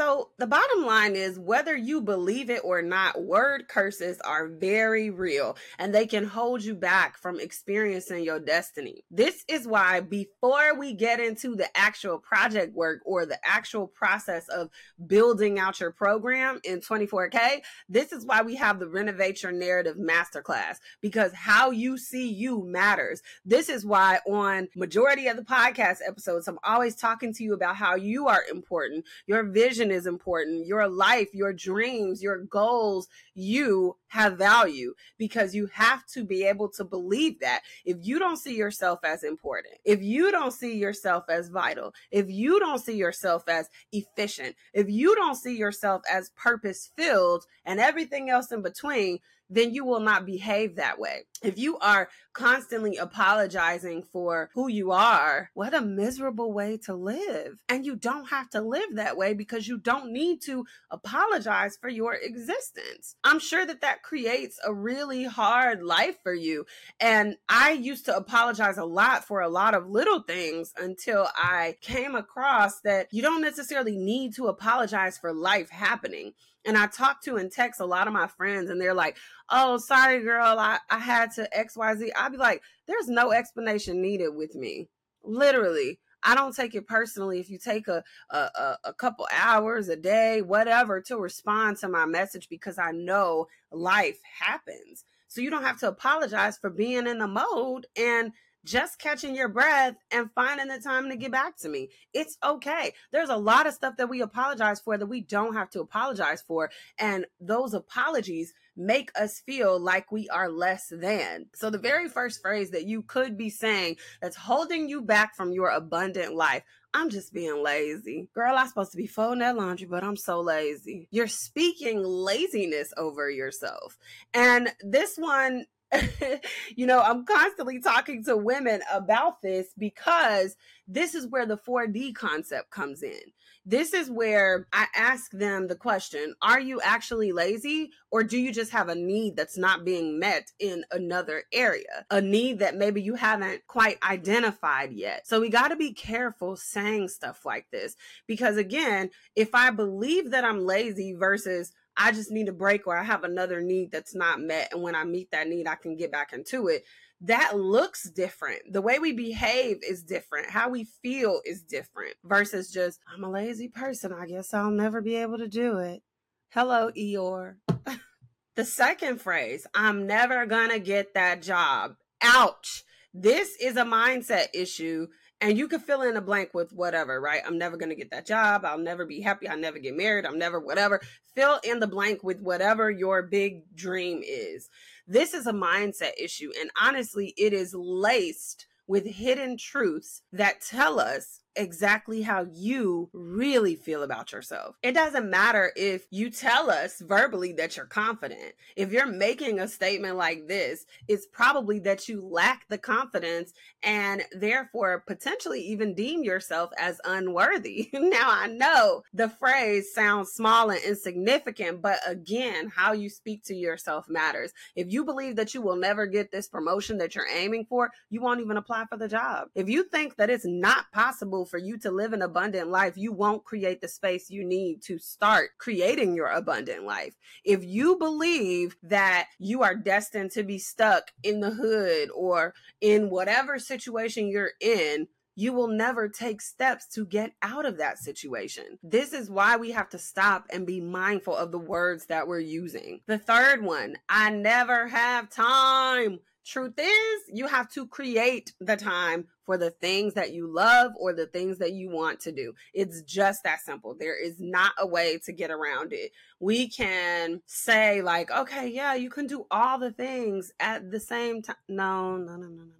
So, 0.00 0.31
the 0.38 0.47
bottom 0.47 0.87
line 0.87 1.14
is 1.14 1.38
whether 1.38 1.76
you 1.76 2.00
believe 2.00 2.49
it 2.49 2.62
or 2.64 2.81
not, 2.81 3.23
word 3.23 3.69
curses 3.69 4.19
are 4.23 4.49
very 4.49 5.11
real 5.11 5.58
and 5.79 5.94
they 5.94 6.06
can 6.06 6.25
hold 6.25 6.64
you 6.64 6.75
back 6.75 7.19
from 7.19 7.38
experiencing 7.38 8.25
your 8.25 8.41
destiny. 8.41 9.05
This 9.11 9.44
is 9.47 9.67
why, 9.69 10.00
before 10.00 10.75
we 10.75 10.94
get 10.94 11.20
into 11.20 11.55
the 11.55 11.69
actual 11.76 12.19
project 12.19 12.75
work 12.75 13.02
or 13.05 13.26
the 13.26 13.38
actual 13.44 13.87
process 13.87 14.49
of 14.49 14.70
building 15.06 15.58
out 15.58 15.81
your 15.81 15.91
program 15.91 16.61
in 16.64 16.81
24K, 16.81 17.61
this 17.87 18.11
is 18.11 18.25
why 18.25 18.41
we 18.41 18.56
have 18.56 18.81
the 18.81 18.88
Renovate 18.88 19.43
Your 19.43 19.52
Narrative 19.52 19.99
Masterclass 19.99 20.79
because 21.02 21.35
how 21.35 21.73
you 21.73 21.99
see 21.99 22.26
you 22.26 22.64
matters. 22.64 23.20
This 23.44 23.69
is 23.69 23.85
why, 23.85 24.20
on 24.26 24.69
majority 24.75 25.26
of 25.26 25.37
the 25.37 25.43
podcast 25.43 25.99
episodes, 26.08 26.49
I'm 26.49 26.58
always 26.64 26.97
talking 26.97 27.35
to 27.35 27.44
you 27.44 27.52
about 27.52 27.76
how 27.76 27.97
you 27.97 28.29
are 28.29 28.44
important, 28.50 29.05
your 29.26 29.43
vision 29.43 29.89
is 29.90 30.06
important. 30.06 30.66
Your 30.66 30.88
life, 30.88 31.28
your 31.32 31.52
dreams, 31.52 32.22
your 32.22 32.38
goals, 32.44 33.08
you 33.34 33.96
have 34.08 34.38
value 34.38 34.94
because 35.19 35.54
you 35.54 35.66
have 35.72 36.06
to 36.06 36.25
be 36.25 36.44
able 36.44 36.69
to 36.70 36.84
believe 36.84 37.40
that. 37.40 37.62
If 37.84 37.98
you 38.00 38.19
don't 38.19 38.37
see 38.37 38.56
yourself 38.56 39.00
as 39.04 39.22
important, 39.22 39.75
if 39.84 40.02
you 40.02 40.31
don't 40.31 40.52
see 40.52 40.76
yourself 40.76 41.25
as 41.28 41.48
vital, 41.48 41.92
if 42.10 42.28
you 42.28 42.58
don't 42.60 42.81
see 42.81 42.96
yourself 42.96 43.48
as 43.48 43.69
efficient, 43.92 44.56
if 44.72 44.88
you 44.88 45.14
don't 45.14 45.37
see 45.37 45.56
yourself 45.56 46.02
as 46.10 46.31
purpose 46.31 46.90
filled 46.96 47.44
and 47.64 47.81
everything 47.81 48.31
else 48.31 48.52
in 48.52 48.62
between, 48.62 49.19
then 49.48 49.75
you 49.75 49.84
will 49.84 50.00
not 50.00 50.26
behave 50.26 50.76
that 50.76 50.98
way. 50.98 51.25
If 51.42 51.58
you 51.58 51.78
are 51.78 52.08
constantly 52.32 52.96
apologizing 52.96 54.04
for 54.12 54.50
who 54.54 54.69
you 54.69 54.92
are, 54.92 55.50
what 55.54 55.75
a 55.75 55.81
miserable 55.81 56.52
way 56.52 56.76
to 56.84 56.94
live. 56.94 57.58
And 57.69 57.84
you 57.84 57.96
don't 57.96 58.28
have 58.28 58.50
to 58.50 58.60
live 58.60 58.96
that 58.96 59.16
way 59.16 59.34
because 59.34 59.66
you 59.66 59.78
don't 59.78 60.12
need 60.12 60.42
to 60.42 60.66
apologize 60.90 61.78
for 61.80 61.88
your 61.88 62.14
existence. 62.14 63.16
I'm 63.25 63.38
sure 63.38 63.64
that 63.64 63.80
that 63.80 64.02
creates 64.02 64.59
a 64.64 64.73
really 64.73 65.25
hard 65.25 65.82
life 65.82 66.16
for 66.23 66.35
you. 66.35 66.66
And 67.00 67.37
I 67.49 67.73
used 67.73 68.04
to 68.04 68.16
apologize 68.16 68.76
a 68.78 68.85
lot 68.85 69.25
for 69.25 69.40
a 69.40 69.49
lot 69.49 69.75
of 69.75 69.88
little 69.88 70.20
things 70.20 70.73
until 70.76 71.28
I 71.37 71.76
came 71.80 72.14
across 72.14 72.80
that 72.82 73.09
you 73.12 73.23
don't 73.23 73.42
necessarily 73.42 73.97
need 73.97 74.35
to 74.35 74.49
apologize 74.49 75.18
for 75.18 75.32
life 75.32 75.70
happening. 75.70 76.32
And 76.66 76.76
I 76.76 76.88
talk 76.88 77.23
to 77.23 77.37
and 77.37 77.50
text 77.50 77.80
a 77.80 77.87
lot 77.87 78.06
of 78.06 78.12
my 78.12 78.26
friends, 78.26 78.68
and 78.68 78.78
they're 78.78 78.92
like, 78.92 79.16
oh, 79.49 79.78
sorry, 79.78 80.23
girl, 80.23 80.59
I, 80.59 80.78
I 80.90 80.99
had 80.99 81.29
to 81.32 81.49
XYZ. 81.56 82.10
I'd 82.16 82.32
be 82.32 82.38
like, 82.38 82.62
there's 82.87 83.08
no 83.08 83.32
explanation 83.32 84.02
needed 84.02 84.30
with 84.30 84.54
me. 84.54 84.88
Literally. 85.22 85.99
I 86.22 86.34
don't 86.34 86.54
take 86.54 86.75
it 86.75 86.87
personally 86.87 87.40
if 87.40 87.49
you 87.49 87.56
take 87.56 87.88
a, 87.88 88.04
a, 88.30 88.76
a 88.84 88.92
couple 88.92 89.26
hours 89.32 89.88
a 89.88 89.96
day, 89.96 90.42
whatever, 90.42 91.00
to 91.02 91.16
respond 91.16 91.78
to 91.78 91.88
my 91.88 92.04
message 92.04 92.49
because 92.50 92.78
I 92.78 92.90
know 92.90 93.46
life 93.72 94.18
happens. 94.38 95.04
So 95.28 95.40
you 95.40 95.49
don't 95.49 95.62
have 95.62 95.78
to 95.80 95.88
apologize 95.88 96.58
for 96.58 96.70
being 96.70 97.06
in 97.06 97.18
the 97.18 97.28
mode 97.28 97.87
and 97.96 98.32
just 98.64 98.99
catching 98.99 99.35
your 99.35 99.49
breath 99.49 99.97
and 100.11 100.31
finding 100.35 100.69
the 100.69 100.81
time 100.81 101.09
to 101.11 101.17
get 101.17 101.33
back 101.33 101.57
to 101.59 101.69
me. 101.69 101.88
It's 102.12 102.37
okay. 102.45 102.93
There's 103.12 103.29
a 103.29 103.37
lot 103.37 103.67
of 103.67 103.75
stuff 103.75 103.97
that 103.97 104.09
we 104.09 104.21
apologize 104.21 104.81
for 104.81 104.99
that 104.99 105.07
we 105.07 105.21
don't 105.21 105.55
have 105.55 105.71
to 105.71 105.81
apologize 105.81 106.43
for. 106.43 106.71
And 106.99 107.26
those 107.40 107.75
apologies 107.75 108.52
make 108.76 109.11
us 109.19 109.40
feel 109.45 109.79
like 109.79 110.11
we 110.11 110.29
are 110.29 110.50
less 110.50 110.88
than. 110.90 111.47
So, 111.55 111.71
the 111.71 111.79
very 111.79 112.09
first 112.09 112.40
phrase 112.40 112.71
that 112.71 112.87
you 112.87 113.02
could 113.02 113.37
be 113.37 113.50
saying 113.50 113.97
that's 114.21 114.37
holding 114.37 114.88
you 114.88 115.02
back 115.02 115.37
from 115.37 115.52
your 115.52 115.69
abundant 115.69 116.35
life. 116.35 116.62
I'm 116.93 117.11
just 117.11 117.33
being 117.33 117.62
lazy. 117.62 118.29
Girl, 118.35 118.57
I'm 118.57 118.67
supposed 118.67 118.90
to 118.93 118.97
be 118.97 119.07
folding 119.07 119.40
that 119.40 119.57
laundry, 119.57 119.87
but 119.87 120.02
I'm 120.02 120.17
so 120.17 120.40
lazy. 120.40 121.07
You're 121.12 121.29
speaking 121.29 122.02
laziness 122.02 122.93
over 122.97 123.31
yourself. 123.31 123.97
And 124.35 124.73
this 124.81 125.17
one 125.17 125.67
you 126.76 126.87
know, 126.87 127.00
I'm 127.00 127.25
constantly 127.25 127.80
talking 127.80 128.25
to 128.25 128.37
women 128.37 128.80
about 128.92 129.42
this 129.42 129.68
because 129.76 130.56
this 130.87 131.14
is 131.14 131.26
where 131.26 131.47
the 131.47 131.56
4D 131.56 132.14
concept 132.14 132.70
comes 132.70 133.02
in. 133.02 133.20
This 133.66 133.92
is 133.92 134.11
where 134.11 134.66
I 134.73 134.87
ask 134.94 135.30
them 135.32 135.68
the 135.68 135.76
question 135.76 136.35
Are 136.40 136.61
you 136.61 136.80
actually 136.82 137.30
lazy, 137.32 137.90
or 138.11 138.25
do 138.25 138.38
you 138.38 138.52
just 138.52 138.73
have 138.73 138.88
a 138.88 138.94
need 138.94 139.37
that's 139.37 139.59
not 139.59 139.85
being 139.85 140.18
met 140.18 140.50
in 140.59 140.85
another 140.90 141.44
area? 141.52 142.06
A 142.11 142.20
need 142.20 142.61
that 142.61 142.76
maybe 142.76 143.02
you 143.02 143.16
haven't 143.16 143.66
quite 143.66 143.99
identified 144.02 144.92
yet. 144.92 145.26
So 145.26 145.40
we 145.40 145.50
got 145.50 145.68
to 145.68 145.76
be 145.76 145.92
careful 145.92 146.56
saying 146.56 147.09
stuff 147.09 147.44
like 147.44 147.66
this 147.70 147.97
because, 148.26 148.56
again, 148.56 149.11
if 149.37 149.54
I 149.54 149.70
believe 149.70 150.30
that 150.30 150.44
I'm 150.44 150.64
lazy 150.64 151.12
versus 151.12 151.73
I 151.97 152.12
just 152.12 152.30
need 152.30 152.49
a 152.49 152.52
break 152.52 152.87
or 152.87 152.97
I 152.97 153.02
have 153.02 153.25
another 153.25 153.61
need 153.61 153.90
that's 153.90 154.14
not 154.14 154.40
met. 154.40 154.73
And 154.73 154.82
when 154.82 154.94
I 154.94 155.04
meet 155.04 155.30
that 155.32 155.49
need, 155.49 155.66
I 155.66 155.75
can 155.75 155.97
get 155.97 156.12
back 156.12 156.32
into 156.32 156.68
it. 156.68 156.85
That 157.23 157.59
looks 157.59 158.09
different. 158.09 158.73
The 158.73 158.80
way 158.80 158.99
we 158.99 159.12
behave 159.12 159.78
is 159.87 160.02
different. 160.02 160.50
How 160.50 160.70
we 160.70 160.85
feel 161.02 161.42
is 161.44 161.62
different 161.62 162.14
versus 162.25 162.70
just, 162.70 163.00
I'm 163.14 163.25
a 163.25 163.30
lazy 163.30 163.68
person. 163.68 164.12
I 164.12 164.26
guess 164.26 164.54
I'll 164.54 164.70
never 164.70 165.02
be 165.02 165.16
able 165.16 165.38
to 165.38 165.49
do 165.49 165.78
it. 165.78 166.02
Hello, 166.50 166.90
Eeyore. 166.97 167.56
the 168.56 168.64
second 168.64 169.20
phrase, 169.20 169.66
I'm 169.75 170.06
never 170.06 170.47
gonna 170.47 170.78
get 170.78 171.14
that 171.14 171.42
job. 171.42 171.97
Ouch. 172.23 172.85
This 173.12 173.56
is 173.61 173.76
a 173.76 173.82
mindset 173.82 174.47
issue 174.54 175.09
and 175.40 175.56
you 175.56 175.68
can 175.68 175.80
fill 175.80 176.02
in 176.02 176.16
a 176.16 176.20
blank 176.20 176.50
with 176.52 176.73
whatever, 176.73 177.20
right? 177.20 177.42
I'm 177.47 177.59
never 177.59 177.76
going 177.76 177.88
to 177.88 177.97
get 177.97 178.11
that 178.11 178.26
job. 178.26 178.64
I'll 178.64 178.78
never 178.78 179.06
be 179.06 179.20
happy. 179.20 179.49
I'll 179.49 179.59
never 179.59 179.78
get 179.78 179.97
married. 179.97 180.26
I'm 180.26 180.38
never 180.38 180.61
whatever. 180.61 181.00
Fill 181.35 181.61
in 181.64 181.80
the 181.80 181.87
blank 181.87 182.23
with 182.23 182.40
whatever 182.40 182.90
your 182.90 183.23
big 183.23 183.62
dream 183.75 184.23
is. 184.25 184.68
This 185.06 185.32
is 185.32 185.47
a 185.47 185.52
mindset 185.52 186.12
issue. 186.18 186.52
And 186.61 186.70
honestly, 186.80 187.32
it 187.37 187.52
is 187.52 187.75
laced 187.75 188.66
with 188.87 189.06
hidden 189.06 189.56
truths 189.56 190.23
that 190.32 190.61
tell 190.61 191.00
us 191.00 191.39
exactly 191.57 192.23
how 192.23 192.47
you 192.52 193.11
really 193.12 193.76
feel 193.76 194.02
about 194.02 194.33
yourself. 194.33 194.76
It 194.83 194.92
doesn't 194.92 195.28
matter 195.28 195.73
if 195.76 196.07
you 196.11 196.30
tell 196.30 196.71
us 196.71 197.00
verbally 197.00 197.52
that 197.54 197.76
you're 197.76 197.87
confident. 197.87 198.54
If 198.76 198.92
you're 198.92 199.07
making 199.07 199.61
a 199.61 199.69
statement 199.69 200.16
like 200.16 200.47
this, 200.49 200.87
it's 201.09 201.26
probably 201.26 201.78
that 201.80 202.09
you 202.09 202.25
lack 202.25 202.69
the 202.69 202.78
confidence 202.78 203.52
and 203.83 204.23
therefore 204.33 205.04
potentially 205.07 205.61
even 205.62 205.95
deem 205.95 206.25
yourself 206.25 206.71
as 206.78 207.00
unworthy. 207.04 207.90
now, 207.92 208.30
I 208.30 208.47
know 208.47 209.02
the 209.12 209.28
phrase 209.28 209.92
sounds 209.92 210.33
small 210.33 210.71
and 210.71 210.80
insignificant, 210.83 211.83
but 211.83 211.99
again, 212.07 212.71
how 212.75 212.92
you 212.92 213.11
speak 213.11 213.45
to 213.45 213.54
yourself 213.54 214.07
matters. 214.09 214.52
If 214.76 214.90
you 214.90 215.04
believe 215.04 215.37
that 215.37 215.54
you 215.54 215.62
will 215.62 215.76
never 215.76 216.07
get 216.07 216.30
this 216.30 216.49
promotion 216.49 216.99
that 216.99 217.14
you're 217.14 217.28
aiming 217.28 217.66
for, 217.69 217.90
you 218.09 218.21
won't 218.21 218.40
even 218.40 218.57
apply 218.57 218.87
for 218.88 218.97
the 218.97 219.09
job. 219.09 219.49
If 219.54 219.69
you 219.69 219.85
think 219.85 220.16
that 220.16 220.30
it's 220.30 220.47
not 220.47 220.90
possible 220.92 221.39
for 221.44 221.59
you 221.59 221.78
to 221.78 221.90
live 221.90 222.12
an 222.12 222.23
abundant 222.23 222.68
life, 222.68 222.97
you 222.97 223.12
won't 223.12 223.44
create 223.44 223.80
the 223.80 223.88
space 223.88 224.30
you 224.30 224.44
need 224.44 224.82
to 224.82 224.99
start 224.99 225.50
creating 225.59 226.14
your 226.14 226.28
abundant 226.28 226.85
life. 226.85 227.16
If 227.44 227.64
you 227.64 227.97
believe 227.97 228.76
that 228.82 229.28
you 229.38 229.62
are 229.62 229.75
destined 229.75 230.30
to 230.32 230.42
be 230.42 230.59
stuck 230.59 231.11
in 231.23 231.40
the 231.40 231.50
hood 231.50 232.11
or 232.14 232.54
in 232.80 233.11
whatever 233.11 233.59
situation 233.59 234.28
you're 234.28 234.52
in, 234.61 235.09
you 235.37 235.52
will 235.52 235.68
never 235.68 236.09
take 236.09 236.42
steps 236.42 236.87
to 236.87 237.06
get 237.06 237.32
out 237.40 237.64
of 237.64 237.78
that 237.78 237.99
situation. 237.99 238.78
This 238.82 239.12
is 239.12 239.30
why 239.30 239.56
we 239.56 239.70
have 239.70 239.88
to 239.90 239.99
stop 239.99 240.44
and 240.52 240.66
be 240.66 240.80
mindful 240.80 241.35
of 241.35 241.50
the 241.50 241.59
words 241.59 242.06
that 242.06 242.28
we're 242.28 242.40
using. 242.40 243.00
The 243.06 243.18
third 243.18 243.62
one, 243.62 243.97
I 244.09 244.30
never 244.30 244.88
have 244.88 245.30
time. 245.30 246.18
Truth 246.44 246.78
is, 246.78 247.23
you 247.28 247.47
have 247.47 247.70
to 247.73 247.87
create 247.87 248.52
the 248.61 248.76
time 248.76 249.26
for 249.44 249.59
the 249.59 249.70
things 249.70 250.14
that 250.14 250.32
you 250.32 250.47
love 250.47 250.92
or 250.99 251.12
the 251.12 251.26
things 251.26 251.59
that 251.59 251.73
you 251.73 251.90
want 251.90 252.20
to 252.20 252.32
do. 252.32 252.54
It's 252.73 253.02
just 253.02 253.42
that 253.44 253.61
simple. 253.61 253.94
There 253.94 254.18
is 254.18 254.40
not 254.40 254.73
a 254.78 254.87
way 254.87 255.18
to 255.26 255.32
get 255.32 255.50
around 255.50 255.92
it. 255.92 256.12
We 256.40 256.68
can 256.68 257.42
say, 257.47 258.00
like, 258.00 258.30
okay, 258.30 258.68
yeah, 258.68 258.94
you 258.94 259.11
can 259.11 259.26
do 259.26 259.47
all 259.50 259.78
the 259.78 259.92
things 259.92 260.52
at 260.61 260.90
the 260.90 261.00
same 261.00 261.42
time. 261.42 261.56
No, 261.68 262.16
no, 262.16 262.37
no, 262.37 262.37
no, 262.37 262.49
no, 262.49 262.62
no. 262.64 262.73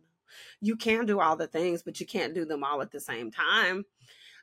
You 0.61 0.77
can 0.77 1.07
do 1.07 1.21
all 1.21 1.37
the 1.37 1.47
things, 1.47 1.83
but 1.83 2.01
you 2.01 2.07
can't 2.07 2.35
do 2.35 2.45
them 2.45 2.65
all 2.65 2.81
at 2.83 2.93
the 2.93 3.01
same 3.01 3.31
time. 3.31 3.85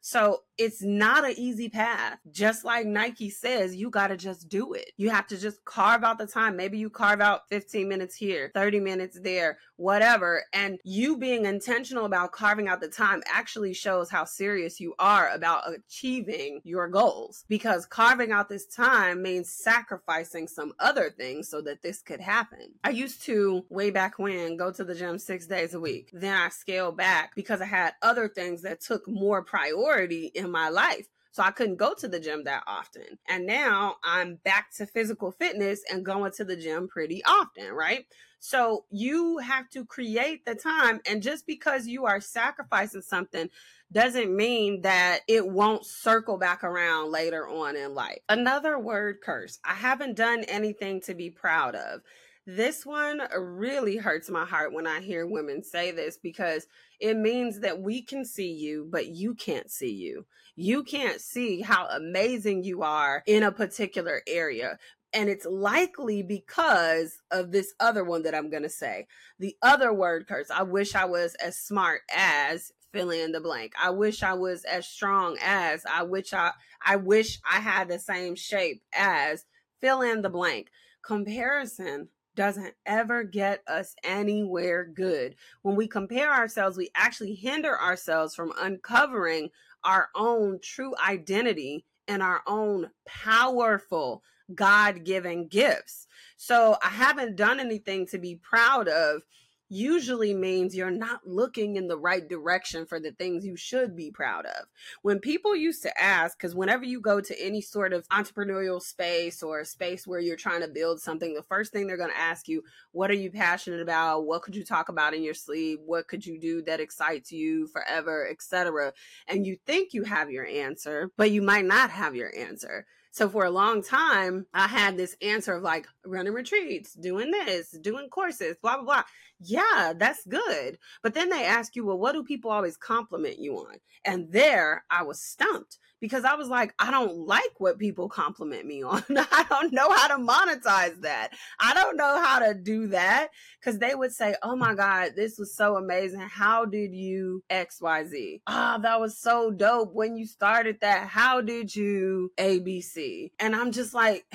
So 0.02 0.44
it's 0.58 0.82
not 0.82 1.26
an 1.26 1.36
easy 1.38 1.70
path. 1.70 2.18
Just 2.32 2.66
like 2.66 2.88
Nike 2.88 3.30
says, 3.30 3.76
you 3.76 3.90
got 3.90 4.08
to 4.08 4.18
just 4.18 4.50
do 4.50 4.74
it. 4.74 4.92
You 4.98 5.10
have 5.10 5.28
to 5.28 5.38
just 5.38 5.64
carve 5.66 6.04
out 6.04 6.18
the 6.18 6.26
time. 6.26 6.56
Maybe 6.56 6.78
you 6.78 6.90
carve 6.90 7.22
out 7.22 7.48
15 7.50 7.88
minutes 7.88 8.16
here, 8.16 8.52
30 8.54 8.80
minutes 8.80 9.20
there, 9.22 9.60
whatever. 9.76 10.44
And 10.54 10.80
you 10.84 11.18
being 11.18 11.46
intentional 11.46 12.06
about 12.06 12.32
carving 12.32 12.68
out 12.68 12.82
the 12.82 12.88
time 12.88 13.22
actually 13.32 13.74
shows 13.74 14.10
how 14.10 14.26
serious 14.26 14.80
you 14.80 14.96
are 14.98 15.30
about 15.30 15.64
achieving 15.72 16.62
your 16.64 16.88
goals 16.88 17.46
because 17.48 17.86
carving 17.86 18.32
out 18.32 18.50
this 18.50 18.66
time 18.66 19.22
means 19.22 19.50
sacrificing 19.50 20.48
some 20.48 20.74
other 20.80 21.12
things 21.12 21.50
so 21.50 21.62
that 21.62 21.84
this 21.84 22.02
could 22.02 22.20
happen. 22.20 22.72
I 22.84 22.90
used 22.90 23.22
to, 23.24 23.64
way 23.70 23.92
back 23.92 24.18
when, 24.18 24.58
go 24.58 24.72
to 24.72 24.84
the 24.84 24.96
gym 24.96 25.20
six 25.20 25.46
days 25.46 25.76
a 25.76 25.80
week. 25.80 26.10
Then 26.14 26.36
I 26.36 26.50
scaled 26.50 26.98
back 26.98 27.36
because 27.36 27.62
I 27.62 27.66
had 27.66 27.94
other 28.02 28.28
things 28.28 28.64
that 28.64 28.82
took 28.82 29.08
more 29.08 29.44
priority 29.88 30.32
in 30.36 30.52
my 30.52 30.70
life. 30.70 31.08
So 31.32 31.44
I 31.44 31.52
couldn't 31.52 31.76
go 31.76 31.94
to 31.94 32.08
the 32.08 32.20
gym 32.20 32.44
that 32.46 32.64
often. 32.66 33.20
And 33.30 33.46
now 33.46 33.98
I'm 34.04 34.36
back 34.44 34.72
to 34.78 34.88
physical 34.88 35.32
fitness 35.32 35.82
and 35.92 36.04
going 36.04 36.32
to 36.34 36.44
the 36.44 36.56
gym 36.56 36.88
pretty 36.88 37.24
often, 37.26 37.72
right? 37.74 38.06
So 38.40 38.86
you 38.90 39.38
have 39.38 39.70
to 39.70 39.86
create 39.86 40.46
the 40.46 40.56
time. 40.56 41.00
And 41.08 41.22
just 41.22 41.46
because 41.46 41.86
you 41.86 42.06
are 42.06 42.20
sacrificing 42.20 43.02
something 43.02 43.50
doesn't 43.92 44.36
mean 44.36 44.82
that 44.82 45.20
it 45.28 45.48
won't 45.48 45.86
circle 45.86 46.38
back 46.38 46.64
around 46.64 47.12
later 47.12 47.48
on 47.48 47.76
in 47.76 47.94
life. 47.94 48.20
Another 48.30 48.80
word 48.80 49.18
curse. 49.24 49.60
I 49.64 49.74
haven't 49.74 50.18
done 50.18 50.44
anything 50.46 51.02
to 51.02 51.14
be 51.14 51.30
proud 51.30 51.76
of. 51.76 52.02
This 52.50 52.86
one 52.86 53.22
really 53.38 53.98
hurts 53.98 54.30
my 54.30 54.46
heart 54.46 54.72
when 54.72 54.88
I 54.88 55.02
hear 55.02 55.28
women 55.28 55.62
say 55.62 55.92
this 55.92 56.18
because 56.18 56.66
it 56.98 57.18
means 57.18 57.60
that 57.60 57.82
we 57.82 58.02
can 58.02 58.24
see 58.24 58.54
you, 58.54 58.88
but 58.90 59.08
you 59.08 59.36
can't 59.36 59.70
see 59.70 59.92
you. 59.92 60.26
You 60.56 60.86
can't 60.86 61.20
see 61.20 61.60
how 61.60 61.88
amazing 61.88 62.64
you 62.64 62.84
are 62.84 63.22
in 63.28 63.44
a 63.44 63.52
particular 63.52 64.22
area. 64.26 64.80
And 65.12 65.28
it's 65.28 65.46
likely 65.46 66.24
because 66.24 67.22
of 67.32 67.52
this 67.52 67.74
other 67.82 68.06
one 68.06 68.24
that 68.24 68.34
I'm 68.34 68.50
going 68.50 68.64
to 68.64 68.70
say. 68.70 69.08
The 69.40 69.58
other 69.62 69.94
word 69.94 70.26
curse. 70.26 70.50
I 70.50 70.64
wish 70.64 70.96
I 70.96 71.04
was 71.04 71.36
as 71.44 71.58
smart 71.58 72.04
as 72.16 72.72
fill 72.94 73.10
in 73.10 73.34
the 73.34 73.42
blank. 73.42 73.74
I 73.78 73.90
wish 73.90 74.24
I 74.24 74.36
was 74.36 74.64
as 74.64 74.88
strong 74.88 75.38
as. 75.42 75.86
I 75.86 76.04
wish 76.04 76.32
I 76.32 76.52
I 76.86 76.96
wish 76.96 77.42
I 77.44 77.60
had 77.60 77.90
the 77.90 78.00
same 78.00 78.36
shape 78.36 78.84
as 78.94 79.44
fill 79.82 80.02
in 80.02 80.22
the 80.22 80.30
blank. 80.30 80.70
Comparison 81.04 82.08
doesn't 82.38 82.76
ever 82.86 83.24
get 83.24 83.62
us 83.68 83.96
anywhere 84.04 84.86
good. 84.86 85.36
When 85.64 85.76
we 85.76 85.88
compare 85.88 86.32
ourselves, 86.32 86.78
we 86.78 86.90
actually 86.96 87.34
hinder 87.34 87.78
ourselves 87.78 88.36
from 88.36 88.54
uncovering 88.58 89.50
our 89.84 90.10
own 90.16 90.60
true 90.62 90.94
identity 91.06 91.84
and 92.08 92.24
our 92.24 92.44
own 92.48 92.92
powerful 93.06 94.24
God 94.54 95.04
given 95.04 95.48
gifts. 95.48 96.08
So 96.38 96.78
I 96.82 96.90
haven't 96.90 97.36
done 97.36 97.60
anything 97.60 98.06
to 98.08 98.20
be 98.20 98.36
proud 98.36 98.88
of 98.88 99.24
usually 99.70 100.34
means 100.34 100.76
you're 100.76 100.90
not 100.92 101.22
looking 101.26 101.76
in 101.76 101.88
the 101.88 101.98
right 101.98 102.28
direction 102.28 102.86
for 102.86 103.00
the 103.00 103.12
things 103.12 103.46
you 103.46 103.56
should 103.56 103.96
be 103.96 104.12
proud 104.12 104.46
of. 104.46 104.66
When 105.02 105.20
people 105.20 105.56
used 105.56 105.82
to 105.84 106.02
ask, 106.02 106.38
because 106.38 106.56
whenever 106.56 106.86
you 106.86 107.02
go 107.02 107.22
to 107.22 107.42
any 107.44 107.62
sort 107.62 107.94
of 107.94 108.08
entrepreneurial 108.10 108.82
space 108.82 109.44
or 109.44 109.60
a 109.60 109.66
space 109.66 110.08
where 110.08 110.20
you're 110.20 110.36
trying 110.36 110.62
to 110.62 110.68
build 110.68 111.02
something, 111.02 111.34
the 111.34 111.44
first 111.44 111.72
thing 111.74 111.88
they're 111.88 111.98
going 111.98 112.12
to 112.12 112.18
ask 112.18 112.48
you, 112.48 112.64
what 112.92 113.12
are 113.12 113.16
you 113.16 113.32
passionate 113.32 113.82
about? 113.82 114.26
What 114.26 114.42
could 114.42 114.56
you 114.56 114.64
talk 114.64 114.90
about 114.90 115.14
in 115.14 115.24
your 115.24 115.34
sleep? 115.34 115.80
What 115.86 116.08
could 116.08 116.26
you 116.26 116.40
do 116.40 116.62
that 116.64 116.80
excites 116.80 117.32
you 117.32 117.68
forever, 117.68 118.28
etc. 118.30 118.94
And 119.28 119.46
you 119.46 119.58
think 119.66 119.94
you 119.94 120.04
have 120.04 120.32
your 120.32 120.46
answer, 120.46 121.12
but 121.18 121.32
you 121.32 121.42
might 121.42 121.66
not 121.66 121.90
have 121.90 122.16
your 122.16 122.32
answer. 122.38 122.86
So 123.12 123.30
for 123.30 123.46
a 123.46 123.52
long 123.52 123.82
time, 123.84 124.46
I 124.54 124.68
had 124.68 124.98
this 124.98 125.16
answer 125.22 125.56
of 125.56 125.64
like 125.64 125.88
running 126.06 126.34
retreats, 126.34 126.94
doing 126.94 127.32
this, 127.32 127.78
doing 127.82 128.10
courses, 128.10 128.58
blah, 128.62 128.76
blah, 128.76 128.86
blah. 128.86 129.04
Yeah, 129.40 129.94
that's 129.98 130.26
good. 130.26 130.78
But 131.04 131.14
then 131.14 131.30
they 131.30 131.46
ask 131.46 131.76
you, 131.76 131.86
well, 131.86 131.98
what 132.00 132.14
do 132.14 132.24
people 132.24 132.52
always 132.52 132.78
compliment 132.78 133.40
you 133.40 133.58
on? 133.58 133.76
And 134.06 134.32
there 134.32 134.84
I 134.90 135.04
was 135.04 135.22
stumped 135.22 135.78
because 136.00 136.26
I 136.26 136.36
was 136.36 136.48
like, 136.48 136.74
I 136.80 136.92
don't 136.92 137.28
like 137.28 137.60
what 137.60 137.80
people 137.80 138.10
compliment 138.10 138.66
me 138.66 138.84
on. 138.84 139.04
I 139.10 139.46
don't 139.50 139.74
know 139.74 139.90
how 139.90 140.08
to 140.08 140.16
monetize 140.16 141.02
that. 141.02 141.30
I 141.60 141.74
don't 141.74 141.98
know 141.98 142.22
how 142.22 142.40
to 142.40 142.54
do 142.54 142.88
that 142.88 143.30
because 143.60 143.80
they 143.80 143.96
would 143.96 144.14
say, 144.14 144.36
Oh 144.44 144.56
my 144.56 144.76
God, 144.76 145.14
this 145.16 145.38
was 145.38 145.56
so 145.56 145.76
amazing. 145.76 146.20
How 146.20 146.66
did 146.66 146.94
you 146.94 147.44
XYZ? 147.50 148.42
Ah, 148.48 148.76
oh, 148.78 148.82
that 148.82 149.00
was 149.00 149.18
so 149.18 149.52
dope 149.52 149.94
when 149.94 150.16
you 150.16 150.26
started 150.26 150.78
that. 150.82 151.08
How 151.08 151.42
did 151.42 151.76
you 151.76 152.32
ABC? 152.38 153.32
And 153.40 153.56
I'm 153.56 153.72
just 153.72 153.94
like, 153.94 154.26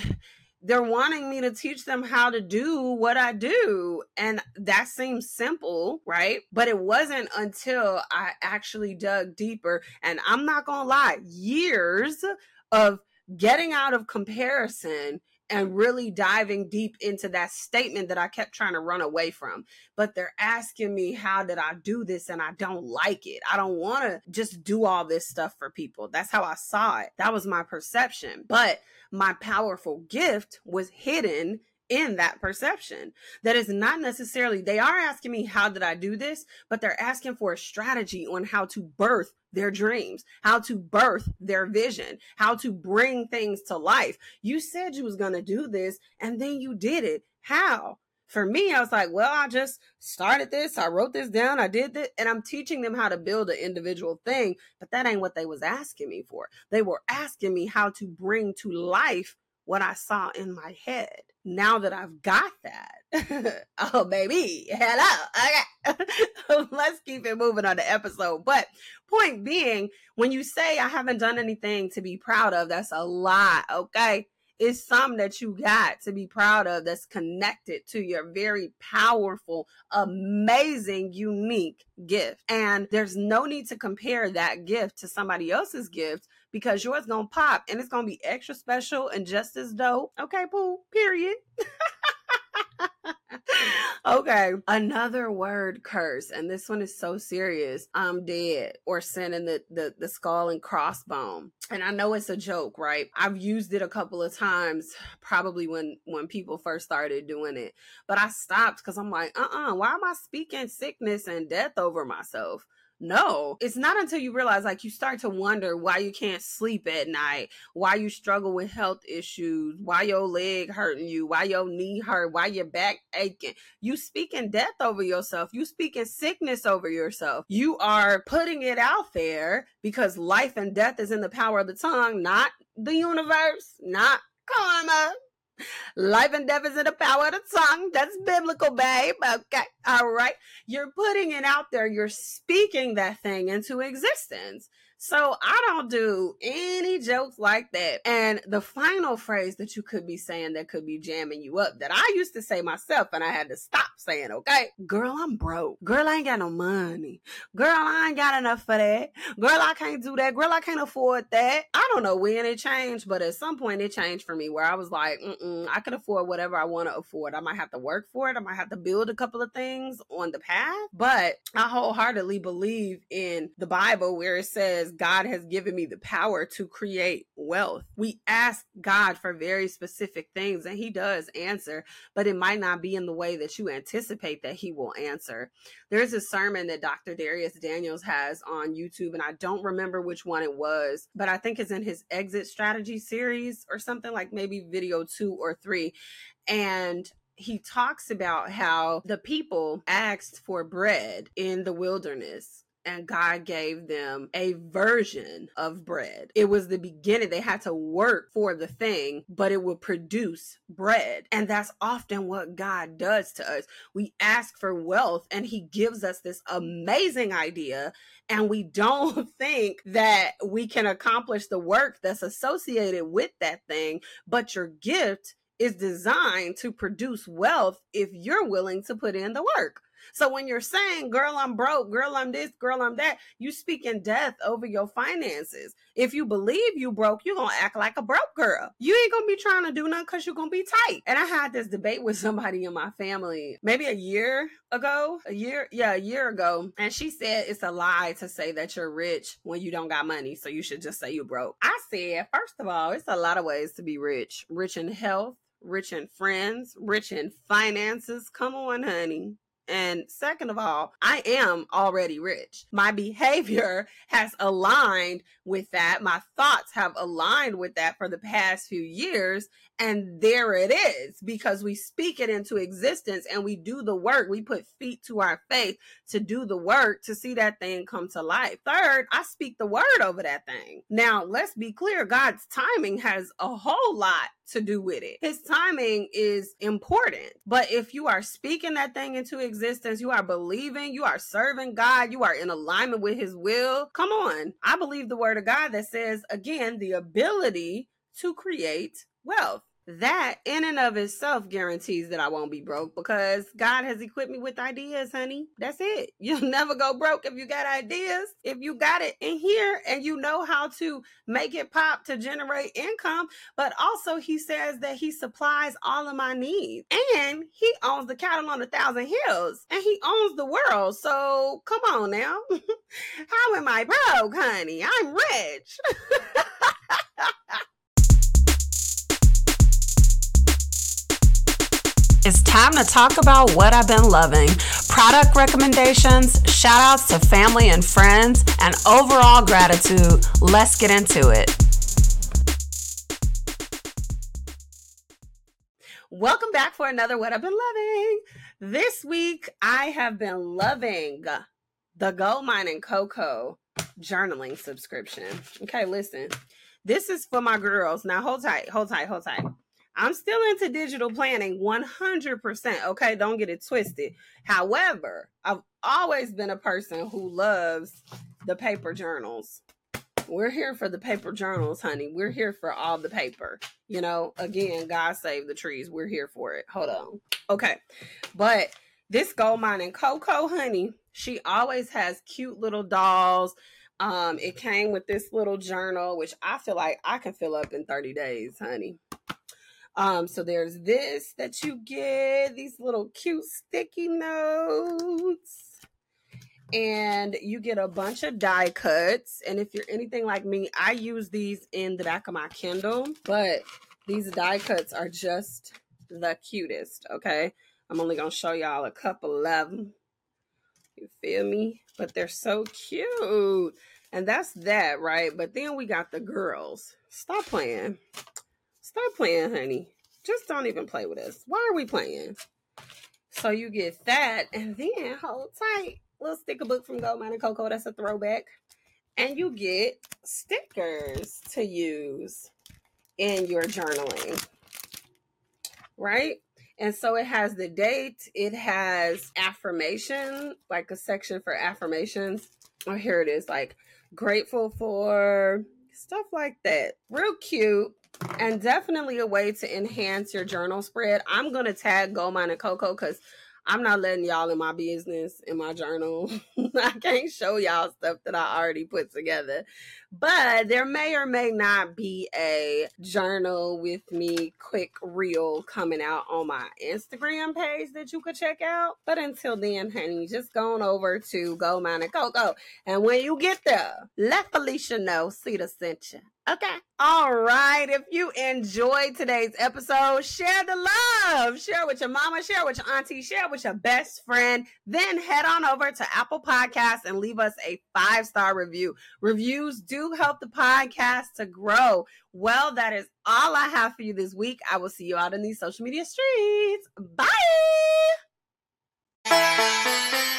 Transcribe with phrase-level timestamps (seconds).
[0.63, 4.03] they're wanting me to teach them how to do what I do.
[4.17, 6.41] And that seems simple, right?
[6.53, 9.83] But it wasn't until I actually dug deeper.
[10.03, 12.25] And I'm not going to lie, years
[12.71, 13.01] of
[13.37, 15.21] getting out of comparison
[15.53, 19.65] and really diving deep into that statement that I kept trying to run away from.
[19.97, 22.29] But they're asking me, how did I do this?
[22.31, 23.43] And I don't like it.
[23.51, 26.09] I don't want to just do all this stuff for people.
[26.09, 27.11] That's how I saw it.
[27.19, 28.45] That was my perception.
[28.49, 28.81] But
[29.11, 33.13] my powerful gift was hidden in that perception.
[33.43, 36.45] That is not necessarily, they are asking me, how did I do this?
[36.71, 41.29] But they're asking for a strategy on how to birth their dreams, how to birth
[41.39, 44.17] their vision, how to bring things to life.
[44.41, 47.25] You said you was going to do this and then you did it.
[47.43, 47.99] How?
[48.29, 50.79] For me, I was like, well, I just started this.
[50.79, 51.61] I wrote this down.
[51.61, 52.09] I did this.
[52.17, 54.55] And I'm teaching them how to build an individual thing.
[54.81, 56.49] But that ain't what they was asking me for.
[56.71, 61.11] They were asking me how to bring to life what I saw in my head.
[61.45, 65.27] Now that I've got that, oh baby, hello.
[65.89, 68.45] Okay, let's keep it moving on the episode.
[68.45, 68.67] But
[69.11, 73.05] point being, when you say I haven't done anything to be proud of, that's a
[73.05, 73.65] lie.
[73.73, 74.29] Okay,
[74.63, 79.67] it's something that you got to be proud of that's connected to your very powerful,
[79.91, 82.45] amazing, unique gift.
[82.49, 87.27] And there's no need to compare that gift to somebody else's gift because yours gonna
[87.27, 90.13] pop and it's gonna be extra special and just as dope.
[90.21, 91.37] Okay, Pooh, period.
[94.07, 97.87] okay, another word curse, and this one is so serious.
[97.95, 101.51] I'm dead or sending the, the the skull and crossbone.
[101.71, 103.09] And I know it's a joke, right?
[103.17, 107.75] I've used it a couple of times, probably when when people first started doing it,
[108.07, 111.49] but I stopped because I'm like, uh, uh-uh, uh why am I speaking sickness and
[111.49, 112.67] death over myself?
[113.05, 116.87] No, it's not until you realize, like, you start to wonder why you can't sleep
[116.87, 121.69] at night, why you struggle with health issues, why your leg hurting you, why your
[121.69, 123.55] knee hurt, why your back aching.
[123.81, 125.51] You speaking death over yourself.
[125.53, 127.45] You speaking sickness over yourself.
[127.49, 131.67] You are putting it out there because life and death is in the power of
[131.67, 135.13] the tongue, not the universe, not karma,
[135.97, 137.91] Life and death is in the power of the tongue.
[137.93, 139.15] That's biblical, babe.
[139.23, 139.65] Okay.
[139.87, 140.35] All right.
[140.67, 141.87] You're putting it out there.
[141.87, 144.69] You're speaking that thing into existence.
[145.05, 148.07] So I don't do any jokes like that.
[148.07, 151.81] And the final phrase that you could be saying that could be jamming you up
[151.81, 155.35] that I used to say myself and I had to stop saying, okay, girl, I'm
[155.35, 155.83] broke.
[155.83, 157.21] Girl, I ain't got no money.
[157.57, 159.11] Girl, I ain't got enough for that.
[159.41, 160.37] Girl, I can't do that.
[160.37, 161.65] Girl, I can't afford that.
[161.75, 164.65] I don't know when it changed, but at some point it changed for me where
[164.65, 165.19] I was like,
[165.69, 167.35] I can afford whatever I want to afford.
[167.35, 168.37] I might have to work for it.
[168.37, 172.39] I might have to build a couple of things on the path, but I wholeheartedly
[172.39, 177.27] believe in the Bible where it says, God has given me the power to create
[177.37, 177.85] wealth.
[177.97, 182.83] We ask God for very specific things and He does answer, but it might not
[182.83, 185.51] be in the way that you anticipate that He will answer.
[185.91, 187.15] There's a sermon that Dr.
[187.15, 191.37] Dharius Daniels has on YouTube, and I don't remember which one it was, but I
[191.37, 195.93] think it's in his exit strategy series or something like maybe video two or three.
[196.49, 203.45] And he talks about how the people asked for bread in the wilderness and God
[203.45, 206.31] gave them a version of bread.
[206.35, 207.31] It was the beginning.
[207.31, 211.25] They had to work for the thing, but it would produce bread.
[211.31, 213.65] And that's often what God does to us.
[213.95, 217.93] We ask for wealth and He gives us this amazing idea,
[218.29, 224.01] and we don't think that we can accomplish the work that's associated with that thing,
[224.27, 229.45] but your gift is designed to produce wealth if you're willing to put in the
[229.57, 229.81] work.
[230.13, 234.03] So when you're saying, girl, I'm broke, girl, I'm this, girl, I'm that, you speaking
[234.03, 235.75] death over your finances.
[235.97, 238.71] If you believe you broke, you're going to act like a broke girl.
[238.79, 241.01] You ain't going to be trying to do nothing because you're going to be tight.
[241.07, 245.33] And I had this debate with somebody in my family maybe a year ago, a
[245.33, 246.71] year, yeah, a year ago.
[246.79, 250.07] And she said it's a lie to say that you're rich when you don't got
[250.07, 250.35] money.
[250.35, 251.57] So you should just say you're broke.
[251.63, 254.45] I said, first of all, it's a lot of ways to be rich.
[254.51, 258.29] Rich in health, rich in friends, rich in finances.
[258.29, 259.37] Come on, honey.
[259.73, 262.67] And second of all, I am already rich.
[262.71, 266.03] My behavior has aligned with that.
[266.03, 269.49] My thoughts have aligned with that for the past few years.
[269.83, 274.29] And there it is because we speak it into existence and we do the work.
[274.31, 275.77] We put feet to our faith
[276.11, 278.59] to do the work to see that thing come to life.
[278.65, 280.83] Third, I speak the word over that thing.
[280.89, 285.17] Now, let's be clear God's timing has a whole lot to do with it.
[285.21, 287.33] His timing is important.
[287.45, 291.75] But if you are speaking that thing into existence, you are believing, you are serving
[291.75, 293.87] God, you are in alignment with his will.
[293.95, 294.53] Come on.
[294.63, 297.89] I believe the word of God that says, again, the ability
[298.21, 299.63] to create wealth.
[299.87, 304.31] That in and of itself guarantees that I won't be broke because God has equipped
[304.31, 305.49] me with ideas, honey.
[305.59, 306.11] That's it.
[306.19, 308.29] You'll never go broke if you got ideas.
[308.45, 312.17] If you got it in here and you know how to make it pop to
[312.17, 317.73] generate income, but also he says that he supplies all of my needs and he
[317.83, 320.97] owns the cattle on a thousand hills and he owns the world.
[320.97, 322.39] So come on now.
[322.51, 324.85] how am I broke, honey?
[324.85, 325.79] I'm rich.
[332.25, 334.49] It's time to talk about what I've been loving.
[334.89, 340.25] Product recommendations, shout outs to family and friends, and overall gratitude.
[340.41, 341.51] Let's get into it.
[346.11, 348.21] Welcome back for another What I've Been Loving.
[348.61, 351.25] This week, I have been loving
[351.97, 353.59] the Gold Mine and Cocoa
[353.99, 355.27] journaling subscription.
[355.63, 356.29] Okay, listen.
[356.85, 358.05] This is for my girls.
[358.05, 359.43] Now hold tight, hold tight, hold tight.
[359.97, 362.87] I'm still into digital planning 100%.
[362.87, 364.15] Okay, don't get it twisted.
[364.45, 368.03] However, I've always been a person who loves
[368.47, 369.63] the paper journals.
[370.29, 372.11] We're here for the paper journals, honey.
[372.13, 373.59] We're here for all the paper.
[373.89, 375.91] You know, again, God save the trees.
[375.91, 376.65] We're here for it.
[376.73, 377.21] Hold on.
[377.51, 377.77] Okay.
[378.35, 378.69] But
[379.11, 383.55] this gold mine and Coco, honey, she always has cute little dolls.
[384.01, 387.73] Um, it came with this little journal, which I feel like I can fill up
[387.73, 388.99] in 30 days, honey.
[389.95, 395.81] Um, so there's this that you get, these little cute sticky notes.
[396.73, 399.43] And you get a bunch of die cuts.
[399.47, 403.09] And if you're anything like me, I use these in the back of my Kindle,
[403.25, 403.61] but
[404.07, 405.75] these die cuts are just
[406.09, 407.07] the cutest.
[407.11, 407.53] Okay.
[407.91, 409.93] I'm only to show y'all a couple of them.
[410.97, 411.83] You feel me?
[411.99, 413.75] But they're so cute.
[414.13, 415.31] And that's that, right?
[415.37, 416.95] But then we got the girls.
[417.11, 417.99] Stop playing.
[418.93, 419.89] Stop playing, honey.
[420.25, 421.43] Just don't even play with us.
[421.47, 422.37] Why are we playing?
[423.31, 425.97] So you get that, and then hold tight.
[426.21, 427.69] Little sticker book from Gold Mine and Coco.
[427.69, 428.45] That's a throwback.
[429.17, 432.51] And you get stickers to use
[433.19, 434.47] in your journaling.
[435.97, 436.37] Right?
[436.79, 442.49] And so it has the date, it has affirmation, like a section for affirmations.
[442.87, 443.77] Oh, here it is, like
[444.15, 446.95] grateful for stuff like that.
[447.09, 447.93] Real cute
[448.43, 451.23] and definitely a way to enhance your journal spread.
[451.29, 453.21] I'm gonna tag Gold Mine and Coco because
[453.65, 456.29] I'm not letting y'all in my business in my journal.
[456.75, 459.65] I can't show y'all stuff that I already put together.
[460.11, 466.25] But there may or may not be a journal with me quick reel coming out
[466.29, 468.97] on my Instagram page that you could check out.
[469.07, 472.55] But until then, honey, just going over to Gold Mine and Coco.
[472.85, 476.21] And when you get there, let Felicia know Seida sent you.
[476.51, 476.75] Okay.
[476.99, 477.87] All right.
[477.89, 481.61] If you enjoyed today's episode, share the love.
[481.61, 484.67] Share with your mama, share with your auntie, share with your best friend.
[484.85, 488.97] Then head on over to Apple Podcasts and leave us a five star review.
[489.21, 492.07] Reviews do help the podcast to grow.
[492.33, 494.59] Well, that is all I have for you this week.
[494.71, 496.89] I will see you out in these social media streets.
[499.25, 500.39] Bye.